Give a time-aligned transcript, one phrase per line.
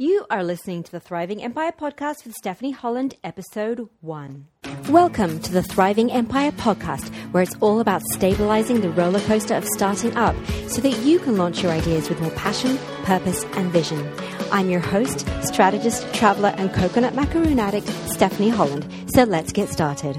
[0.00, 4.46] You are listening to the Thriving Empire podcast with Stephanie Holland, episode one.
[4.88, 9.66] Welcome to the Thriving Empire podcast, where it's all about stabilizing the roller coaster of
[9.76, 10.34] starting up
[10.68, 14.10] so that you can launch your ideas with more passion, purpose, and vision.
[14.50, 18.90] I'm your host, strategist, traveler, and coconut macaroon addict, Stephanie Holland.
[19.14, 20.18] So let's get started.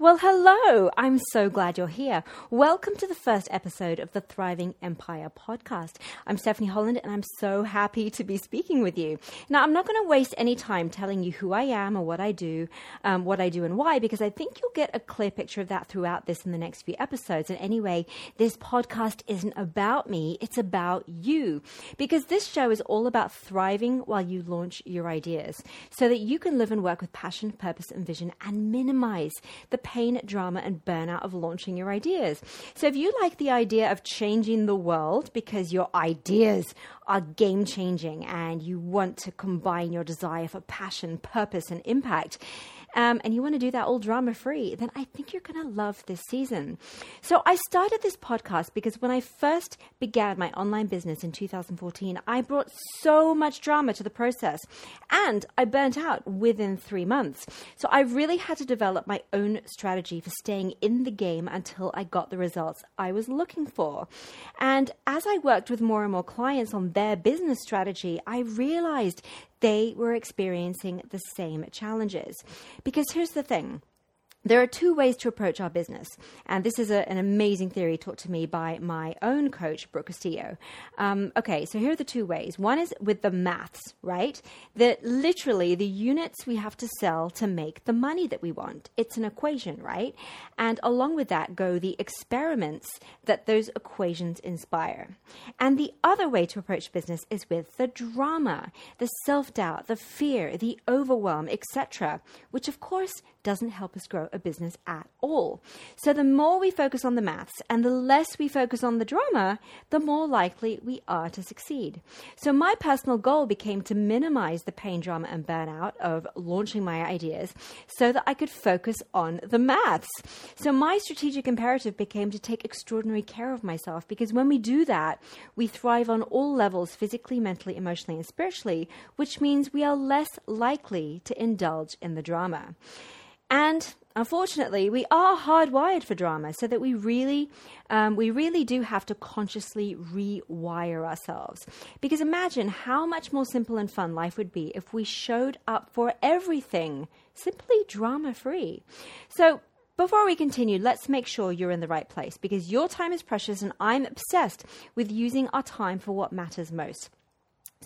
[0.00, 0.90] Well, hello.
[0.96, 2.24] I'm so glad you're here.
[2.48, 5.96] Welcome to the first episode of the Thriving Empire podcast.
[6.26, 9.18] I'm Stephanie Holland and I'm so happy to be speaking with you.
[9.50, 12.18] Now, I'm not going to waste any time telling you who I am or what
[12.18, 12.66] I do,
[13.04, 15.68] um, what I do and why, because I think you'll get a clear picture of
[15.68, 17.50] that throughout this in the next few episodes.
[17.50, 18.06] And anyway,
[18.38, 21.60] this podcast isn't about me, it's about you,
[21.98, 26.38] because this show is all about thriving while you launch your ideas so that you
[26.38, 29.34] can live and work with passion, purpose, and vision and minimize
[29.68, 32.40] the pain, drama, and burnout of launching your ideas.
[32.74, 36.74] So, if you like the idea of changing the world because your ideas
[37.08, 42.38] are game changing and you want to combine your desire for passion, purpose, and impact,
[42.94, 45.62] um, and you want to do that all drama free, then I think you're going
[45.62, 46.78] to love this season.
[47.20, 52.20] So I started this podcast because when I first began my online business in 2014,
[52.26, 54.60] I brought so much drama to the process
[55.10, 57.46] and I burnt out within three months.
[57.76, 61.90] So I really had to develop my own strategy for staying in the game until
[61.94, 64.08] I got the results I was looking for.
[64.58, 69.22] And as I worked with more and more clients on their business strategy, I realized
[69.60, 72.42] they were experiencing the same challenges.
[72.84, 73.82] Because here's the thing
[74.44, 76.08] there are two ways to approach our business,
[76.46, 80.06] and this is a, an amazing theory taught to me by my own coach, Brooke
[80.06, 80.56] Castillo.
[80.96, 82.58] Um, okay, so here are the two ways.
[82.58, 84.40] One is with the maths, right?
[84.74, 88.88] That literally the units we have to sell to make the money that we want.
[88.96, 90.14] It's an equation, right?
[90.56, 95.18] And along with that go the experiments that those equations inspire.
[95.58, 99.96] And the other way to approach business is with the drama, the self doubt, the
[99.96, 105.62] fear, the overwhelm, etc., which of course doesn't help us grow a business at all.
[105.96, 109.04] So the more we focus on the maths and the less we focus on the
[109.04, 109.58] drama,
[109.90, 112.00] the more likely we are to succeed.
[112.36, 117.04] So my personal goal became to minimize the pain, drama, and burnout of launching my
[117.04, 117.54] ideas
[117.86, 120.10] so that I could focus on the maths.
[120.56, 124.84] So my strategic imperative became to take extraordinary care of myself because when we do
[124.84, 125.22] that,
[125.56, 130.38] we thrive on all levels physically, mentally, emotionally, and spiritually, which means we are less
[130.46, 132.74] likely to indulge in the drama.
[133.50, 137.50] And unfortunately, we are hardwired for drama, so that we really,
[137.90, 141.66] um, we really do have to consciously rewire ourselves.
[142.00, 145.90] Because imagine how much more simple and fun life would be if we showed up
[145.90, 148.82] for everything simply drama free.
[149.28, 149.60] So.
[149.96, 153.22] Before we continue, let's make sure you're in the right place because your time is
[153.22, 157.10] precious and I'm obsessed with using our time for what matters most.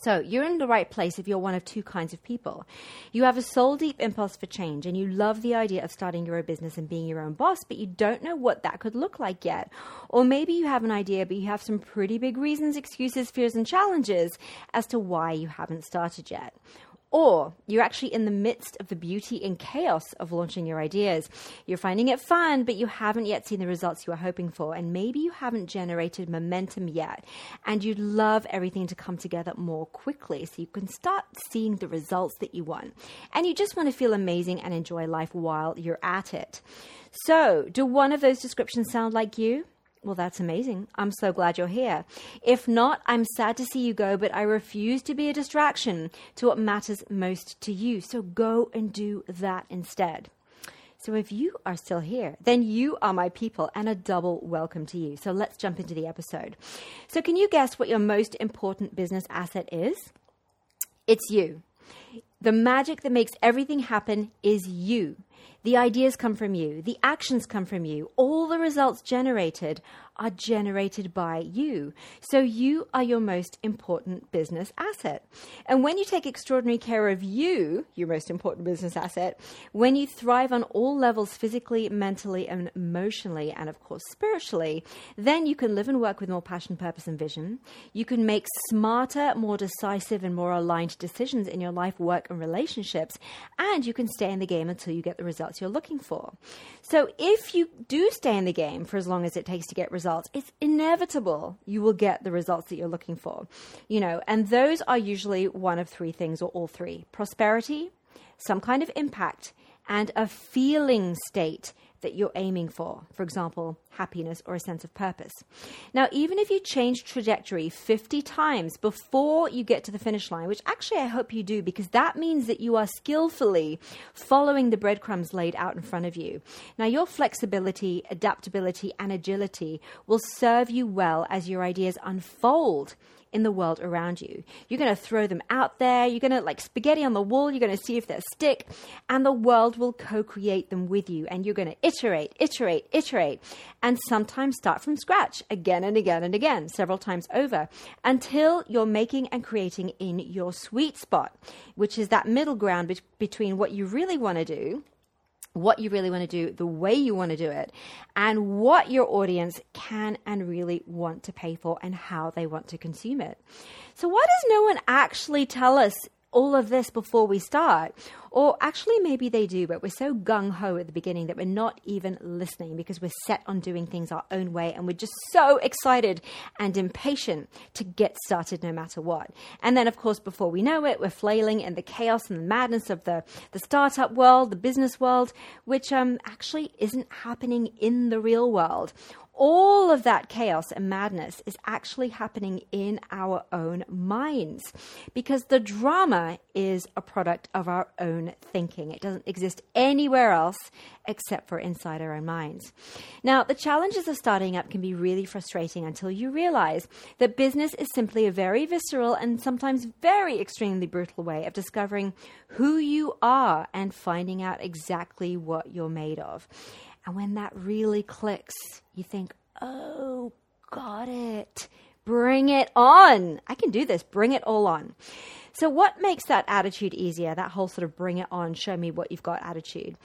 [0.05, 2.67] So, you're in the right place if you're one of two kinds of people.
[3.13, 6.27] You have a soul deep impulse for change and you love the idea of starting
[6.27, 8.95] your own business and being your own boss, but you don't know what that could
[8.95, 9.73] look like yet.
[10.11, 13.55] Or maybe you have an idea, but you have some pretty big reasons, excuses, fears,
[13.55, 14.37] and challenges
[14.75, 16.55] as to why you haven't started yet.
[17.15, 21.29] Or you're actually in the midst of the beauty and chaos of launching your ideas.
[21.65, 24.75] You're finding it fun, but you haven't yet seen the results you are hoping for.
[24.75, 27.25] And maybe you haven't generated momentum yet.
[27.67, 31.87] And you'd love everything to come together more quickly so you can start seeing the
[31.87, 32.95] results that you want.
[33.33, 36.63] And you just want to feel amazing and enjoy life while you're at it.
[37.27, 39.67] So, do one of those descriptions sound like you?
[40.05, 40.87] Well, that's amazing.
[40.97, 42.05] I'm so glad you're here.
[42.43, 46.11] If not, I'm sad to see you go, but I refuse to be a distraction
[46.37, 48.03] to what matters most to you.
[48.03, 50.29] So go and do that instead.
[50.99, 54.85] So if you are still here, then you are my people and a double welcome
[54.87, 55.17] to you.
[55.17, 56.57] So let's jump into the episode.
[57.09, 60.13] So, can you guess what your most important business asset is?
[61.07, 61.63] It's you.
[62.41, 65.17] The magic that makes everything happen is you.
[65.65, 69.81] The ideas come from you, the actions come from you, all the results generated
[70.17, 71.93] are generated by you.
[72.21, 75.27] So you are your most important business asset.
[75.67, 79.41] And when you take extraordinary care of you, your most important business asset,
[79.73, 84.85] when you thrive on all levels physically, mentally, and emotionally, and of course spiritually,
[85.17, 87.59] then you can live and work with more passion, purpose, and vision.
[87.93, 92.39] You can make smarter, more decisive, and more aligned decisions in your life, work, and
[92.39, 93.19] relationships.
[93.59, 96.33] And you can stay in the game until you get the results you're looking for.
[96.83, 99.75] So if you do stay in the game for as long as it takes to
[99.75, 103.47] get results, results, it's inevitable you will get the results that you're looking for.
[103.89, 107.91] You know, and those are usually one of three things or all three prosperity,
[108.37, 109.53] some kind of impact,
[109.89, 111.73] and a feeling state
[112.05, 115.33] that you're aiming for, for example, happiness or a sense of purpose.
[115.93, 120.47] Now, even if you change trajectory 50 times before you get to the finish line,
[120.47, 123.81] which actually I hope you do because that means that you are skillfully
[124.13, 126.43] following the breadcrumbs laid out in front of you.
[126.79, 132.97] Now, your flexibility, adaptability, and agility will serve you well as your ideas unfold
[133.35, 134.45] in the world around you.
[134.69, 136.07] You're going to throw them out there.
[136.07, 138.67] You're going to, like spaghetti on the wall, you're going to see if they stick,
[139.11, 141.27] and the world will co create them with you.
[141.27, 143.43] And you're going to iterate, iterate, iterate,
[143.83, 147.69] and sometimes start from scratch again and again and again, several times over,
[148.05, 151.37] until you're making and creating in your sweet spot,
[151.75, 154.85] which is that middle ground be- between what you really want to do
[155.55, 157.73] what you really want to do, the way you want to do it,
[158.15, 162.69] and what your audience can and really want to pay for and how they want
[162.69, 163.39] to consume it.
[163.95, 165.95] So, why does no one actually tell us
[166.35, 167.95] all of this before we start.
[168.31, 171.47] Or actually, maybe they do, but we're so gung ho at the beginning that we're
[171.47, 175.15] not even listening because we're set on doing things our own way and we're just
[175.31, 176.21] so excited
[176.59, 179.31] and impatient to get started no matter what.
[179.63, 182.45] And then, of course, before we know it, we're flailing in the chaos and the
[182.45, 183.23] madness of the,
[183.53, 185.33] the startup world, the business world,
[185.65, 188.93] which um, actually isn't happening in the real world
[189.35, 194.73] all of that chaos and madness is actually happening in our own minds
[195.13, 198.93] because the drama is a product of our own thinking.
[198.93, 200.57] It doesn't exist anywhere else
[201.07, 202.73] except for inside our own minds.
[203.23, 206.87] Now, the challenges of starting up can be really frustrating until you realize
[207.19, 212.13] that business is simply a very visceral and sometimes very extremely brutal way of discovering
[212.49, 216.49] who you are and finding out exactly what you're made of.
[217.07, 218.55] And when that really clicks,
[218.95, 220.33] you think, oh,
[220.71, 221.69] got it.
[222.05, 223.41] Bring it on.
[223.47, 224.03] I can do this.
[224.03, 224.95] Bring it all on.
[225.53, 227.35] So, what makes that attitude easier?
[227.35, 229.97] That whole sort of bring it on, show me what you've got attitude.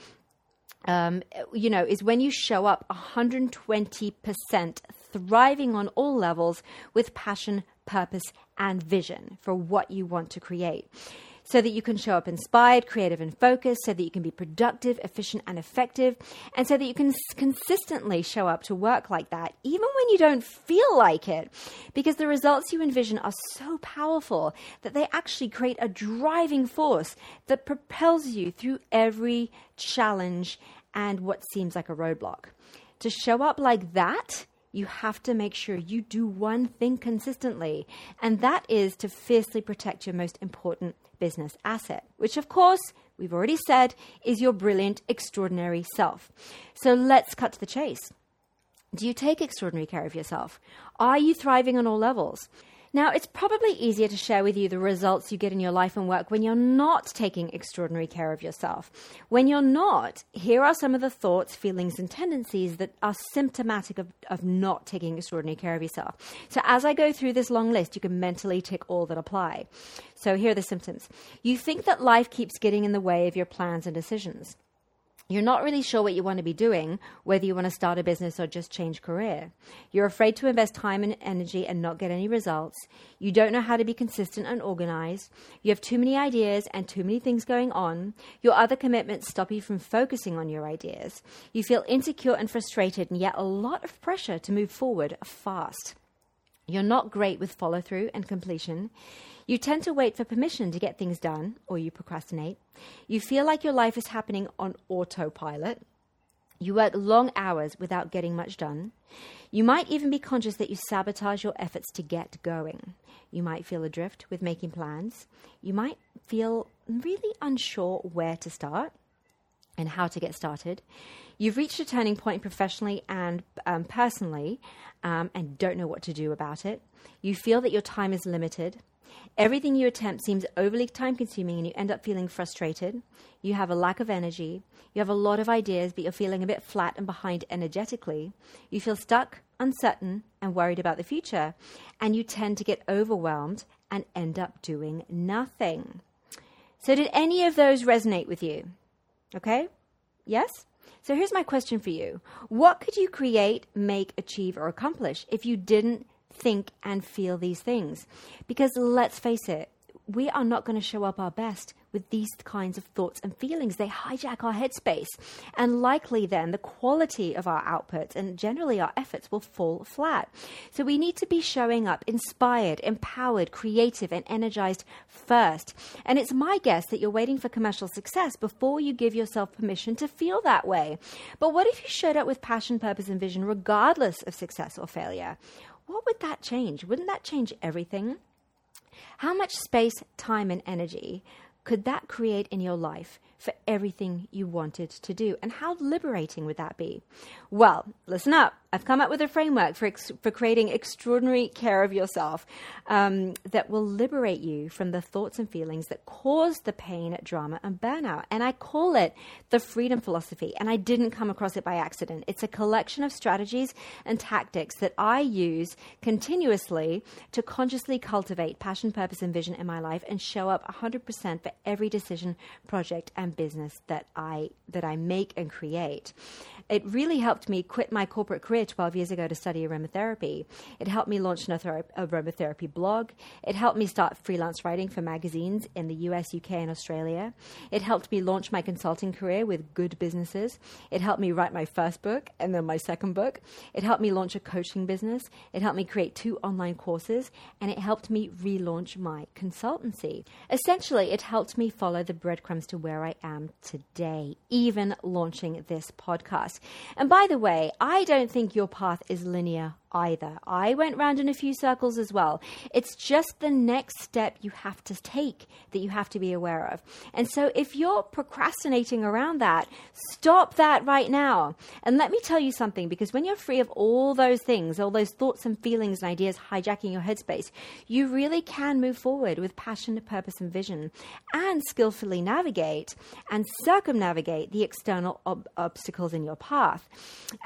[0.86, 1.22] Um,
[1.52, 4.80] you know, is when you show up 120%
[5.12, 6.62] thriving on all levels
[6.94, 10.88] with passion, purpose, and vision for what you want to create
[11.50, 14.30] so that you can show up inspired, creative, and focused, so that you can be
[14.30, 16.16] productive, efficient, and effective,
[16.56, 20.18] and so that you can consistently show up to work like that, even when you
[20.18, 21.50] don't feel like it.
[21.92, 27.16] Because the results you envision are so powerful that they actually create a driving force
[27.46, 30.60] that propels you through every challenge
[30.94, 32.44] and what seems like a roadblock.
[33.00, 37.86] To show up like that, you have to make sure you do one thing consistently,
[38.22, 42.80] and that is to fiercely protect your most important business asset, which, of course,
[43.18, 43.94] we've already said
[44.24, 46.32] is your brilliant, extraordinary self.
[46.74, 48.12] So let's cut to the chase.
[48.94, 50.58] Do you take extraordinary care of yourself?
[50.98, 52.48] Are you thriving on all levels?
[52.92, 55.96] Now, it's probably easier to share with you the results you get in your life
[55.96, 58.90] and work when you're not taking extraordinary care of yourself.
[59.28, 63.98] When you're not, here are some of the thoughts, feelings, and tendencies that are symptomatic
[63.98, 66.16] of, of not taking extraordinary care of yourself.
[66.48, 69.66] So, as I go through this long list, you can mentally tick all that apply.
[70.16, 71.08] So, here are the symptoms.
[71.44, 74.56] You think that life keeps getting in the way of your plans and decisions
[75.30, 77.98] you're not really sure what you want to be doing, whether you want to start
[77.98, 79.52] a business or just change career.
[79.92, 82.76] You're afraid to invest time and energy and not get any results.
[83.18, 85.30] You don't know how to be consistent and organized.
[85.62, 88.14] You have too many ideas and too many things going on.
[88.42, 91.22] Your other commitments stop you from focusing on your ideas.
[91.52, 95.94] You feel insecure and frustrated, and yet a lot of pressure to move forward fast.
[96.72, 98.90] You're not great with follow through and completion.
[99.46, 102.58] You tend to wait for permission to get things done, or you procrastinate.
[103.08, 105.82] You feel like your life is happening on autopilot.
[106.58, 108.92] You work long hours without getting much done.
[109.50, 112.94] You might even be conscious that you sabotage your efforts to get going.
[113.30, 115.26] You might feel adrift with making plans.
[115.62, 118.92] You might feel really unsure where to start
[119.80, 120.82] and how to get started.
[121.38, 124.60] You've reached a turning point professionally and um, personally
[125.02, 126.82] um, and don't know what to do about it.
[127.22, 128.78] You feel that your time is limited.
[129.38, 133.02] Everything you attempt seems overly time consuming and you end up feeling frustrated.
[133.42, 134.62] You have a lack of energy.
[134.92, 138.32] You have a lot of ideas, but you're feeling a bit flat and behind energetically.
[138.68, 141.54] You feel stuck, uncertain, and worried about the future.
[142.00, 146.00] And you tend to get overwhelmed and end up doing nothing.
[146.82, 148.70] So, did any of those resonate with you?
[149.34, 149.68] Okay?
[150.24, 150.66] Yes?
[151.02, 155.46] So, here's my question for you What could you create, make, achieve, or accomplish if
[155.46, 158.06] you didn't think and feel these things.
[158.46, 159.68] Because let's face it,
[160.06, 163.36] we are not going to show up our best with these kinds of thoughts and
[163.36, 163.76] feelings.
[163.76, 165.08] They hijack our headspace.
[165.56, 170.28] And likely then the quality of our output and generally our efforts will fall flat.
[170.70, 175.74] So we need to be showing up inspired, empowered, creative, and energized first.
[176.04, 179.96] And it's my guess that you're waiting for commercial success before you give yourself permission
[179.96, 180.98] to feel that way.
[181.38, 184.86] But what if you showed up with passion, purpose, and vision regardless of success or
[184.86, 185.38] failure?
[185.86, 186.84] What would that change?
[186.84, 188.16] Wouldn't that change everything?
[189.18, 191.22] How much space, time, and energy
[191.64, 195.36] could that create in your life for everything you wanted to do?
[195.42, 197.02] And how liberating would that be?
[197.50, 198.54] Well, listen up.
[198.72, 202.46] I've come up with a framework for, ex- for creating extraordinary care of yourself
[202.86, 207.58] um, that will liberate you from the thoughts and feelings that cause the pain, drama,
[207.64, 208.26] and burnout.
[208.30, 209.12] And I call it
[209.48, 210.54] the freedom philosophy.
[210.60, 212.22] And I didn't come across it by accident.
[212.28, 218.92] It's a collection of strategies and tactics that I use continuously to consciously cultivate passion,
[218.92, 222.36] purpose, and vision in my life and show up 100% for every decision,
[222.68, 226.12] project, and business that I, that I make and create.
[226.68, 230.46] It really helped me quit my corporate career 12 years ago to study aromatherapy.
[230.78, 233.10] It helped me launch an aromatherapy blog.
[233.42, 237.34] It helped me start freelance writing for magazines in the US, UK, and Australia.
[237.72, 240.60] It helped me launch my consulting career with good businesses.
[240.90, 243.40] It helped me write my first book and then my second book.
[243.74, 245.28] It helped me launch a coaching business.
[245.52, 247.32] It helped me create two online courses.
[247.60, 250.24] And it helped me relaunch my consultancy.
[250.50, 255.90] Essentially, it helped me follow the breadcrumbs to where I am today, even launching this
[255.92, 256.60] podcast.
[256.96, 260.38] And by the way, I don't think your path is linear either.
[260.46, 262.40] I went round in a few circles as well.
[262.72, 266.66] It's just the next step you have to take that you have to be aware
[266.68, 266.82] of.
[267.12, 269.68] And so if you're procrastinating around that,
[270.12, 271.56] stop that right now.
[271.82, 274.90] And let me tell you something because when you're free of all those things, all
[274.90, 277.50] those thoughts and feelings and ideas hijacking your headspace,
[277.86, 280.90] you really can move forward with passion, purpose, and vision
[281.34, 282.94] and skillfully navigate
[283.30, 286.88] and circumnavigate the external ob- obstacles in your path.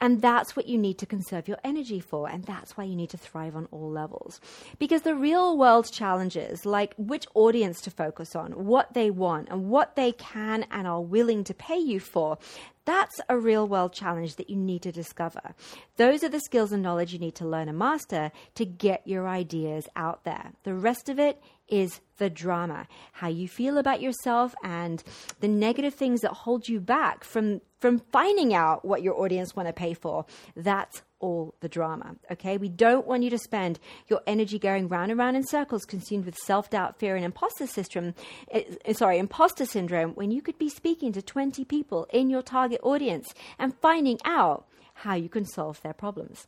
[0.00, 3.11] And that's what you need to conserve your energy for and that's why you need
[3.11, 4.40] to thrive on all levels.
[4.78, 9.68] Because the real world challenges, like which audience to focus on, what they want, and
[9.68, 12.38] what they can and are willing to pay you for,
[12.85, 15.54] that's a real world challenge that you need to discover.
[15.97, 19.26] Those are the skills and knowledge you need to learn and master to get your
[19.28, 20.52] ideas out there.
[20.64, 25.02] The rest of it is the drama, how you feel about yourself and
[25.40, 29.68] the negative things that hold you back from from finding out what your audience want
[29.68, 30.25] to pay for.
[30.56, 32.16] That's all the drama.
[32.30, 33.78] Okay, we don't want you to spend
[34.09, 37.66] your energy going round and round in circles, consumed with self doubt, fear, and imposter
[37.66, 38.14] syndrome.
[38.52, 40.11] Uh, sorry, imposter syndrome.
[40.12, 44.66] When you could be speaking to twenty people in your target audience and finding out
[44.94, 46.47] how you can solve their problems.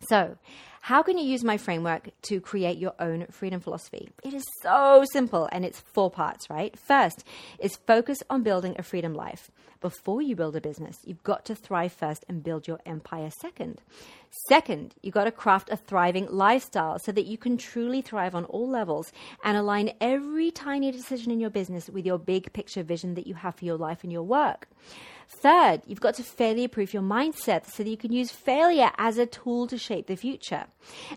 [0.00, 0.36] So,
[0.82, 4.10] how can you use my framework to create your own freedom philosophy?
[4.22, 6.78] It is so simple and it's four parts, right?
[6.78, 7.24] First
[7.58, 9.50] is focus on building a freedom life.
[9.80, 13.80] Before you build a business, you've got to thrive first and build your empire second.
[14.46, 18.44] Second, you've got to craft a thriving lifestyle so that you can truly thrive on
[18.44, 19.10] all levels
[19.42, 23.34] and align every tiny decision in your business with your big picture vision that you
[23.34, 24.68] have for your life and your work.
[25.28, 29.18] Third, you've got to failure proof your mindset so that you can use failure as
[29.18, 30.64] a tool to shape the future.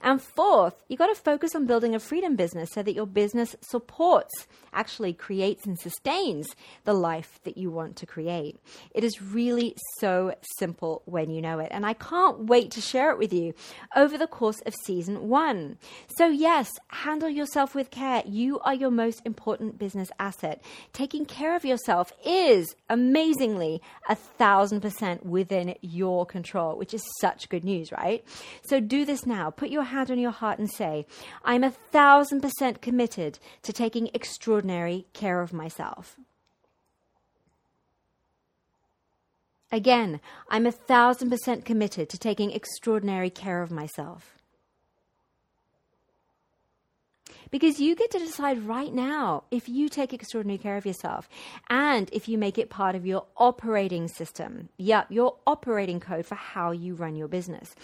[0.02, 3.56] And fourth, you've got to focus on building a freedom business so that your business
[3.62, 4.48] supports,
[4.78, 6.48] actually creates and sustains
[6.86, 8.60] the life that you want to create.
[8.94, 11.70] It is really so simple when you know it.
[11.72, 13.54] And I can't wait to share it with you
[13.96, 15.78] over the course of season one.
[16.16, 18.22] So, yes, handle yourself with care.
[18.26, 20.64] You are your most important business asset.
[20.94, 27.50] Taking care of yourself is amazingly a thousand percent within your control, which is such
[27.50, 28.24] good news, right?
[28.64, 29.50] So do this now.
[29.50, 31.06] Put your hand on your heart and say,
[31.44, 36.16] I'm a thousand percent committed to taking extraordinary care of myself.
[39.72, 44.37] Again, I'm a thousand percent committed to taking extraordinary care of myself.
[47.52, 51.30] Because you get to decide right now if you take extraordinary care of yourself
[51.70, 54.70] and if you make it part of your operating system.
[54.78, 57.76] Yep, your operating code for how you run your business.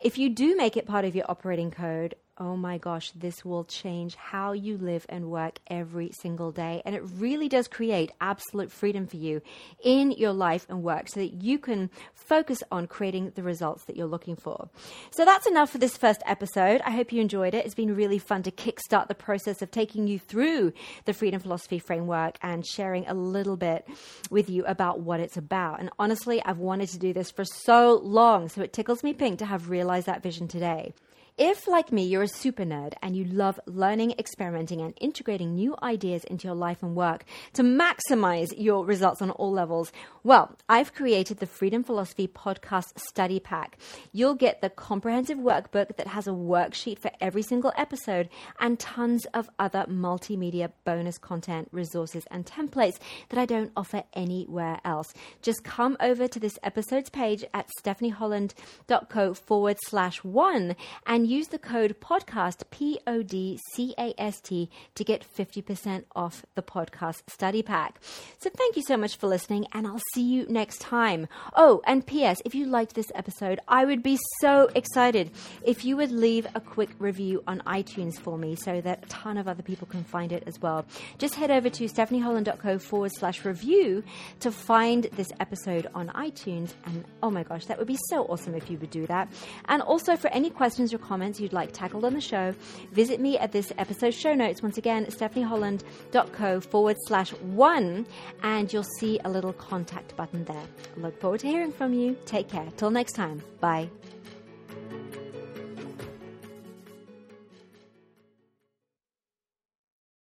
[0.00, 3.64] If you do make it part of your operating code, oh my gosh, this will
[3.64, 6.80] change how you live and work every single day.
[6.84, 9.42] And it really does create absolute freedom for you
[9.82, 13.96] in your life and work so that you can focus on creating the results that
[13.96, 14.68] you're looking for.
[15.10, 16.80] So that's enough for this first episode.
[16.84, 17.66] I hope you enjoyed it.
[17.66, 20.72] It's been really fun to kickstart the process of taking you through
[21.04, 23.86] the Freedom Philosophy Framework and sharing a little bit
[24.30, 25.80] with you about what it's about.
[25.80, 29.40] And honestly, I've wanted to do this for so long, so it tickles me pink
[29.40, 30.94] to have realized that vision today.
[31.38, 35.76] If, like me, you're a super nerd and you love learning, experimenting, and integrating new
[35.80, 39.92] ideas into your life and work to maximize your results on all levels,
[40.24, 43.78] well, I've created the Freedom Philosophy Podcast Study Pack.
[44.10, 48.28] You'll get the comprehensive workbook that has a worksheet for every single episode
[48.58, 54.80] and tons of other multimedia bonus content, resources, and templates that I don't offer anywhere
[54.84, 55.14] else.
[55.40, 60.74] Just come over to this episode's page at stephanieholland.co forward slash one
[61.06, 66.04] and use the code podcast, P O D C A S T, to get 50%
[66.16, 68.00] off the podcast study pack.
[68.38, 71.28] So thank you so much for listening, and I'll see you next time.
[71.54, 75.30] Oh, and P.S., if you liked this episode, I would be so excited
[75.62, 79.36] if you would leave a quick review on iTunes for me so that a ton
[79.36, 80.86] of other people can find it as well.
[81.18, 84.02] Just head over to stephanieholland.co forward slash review
[84.40, 86.72] to find this episode on iTunes.
[86.86, 89.28] And oh my gosh, that would be so awesome if you would do that.
[89.66, 92.54] And also, for any questions or comments, comments you'd like tackled on the show,
[92.92, 94.62] visit me at this episode show notes.
[94.62, 98.06] Once again, stephanieholland.co forward slash one,
[98.44, 100.66] and you'll see a little contact button there.
[100.96, 102.16] Look forward to hearing from you.
[102.24, 102.68] Take care.
[102.76, 103.42] Till next time.
[103.58, 103.90] Bye.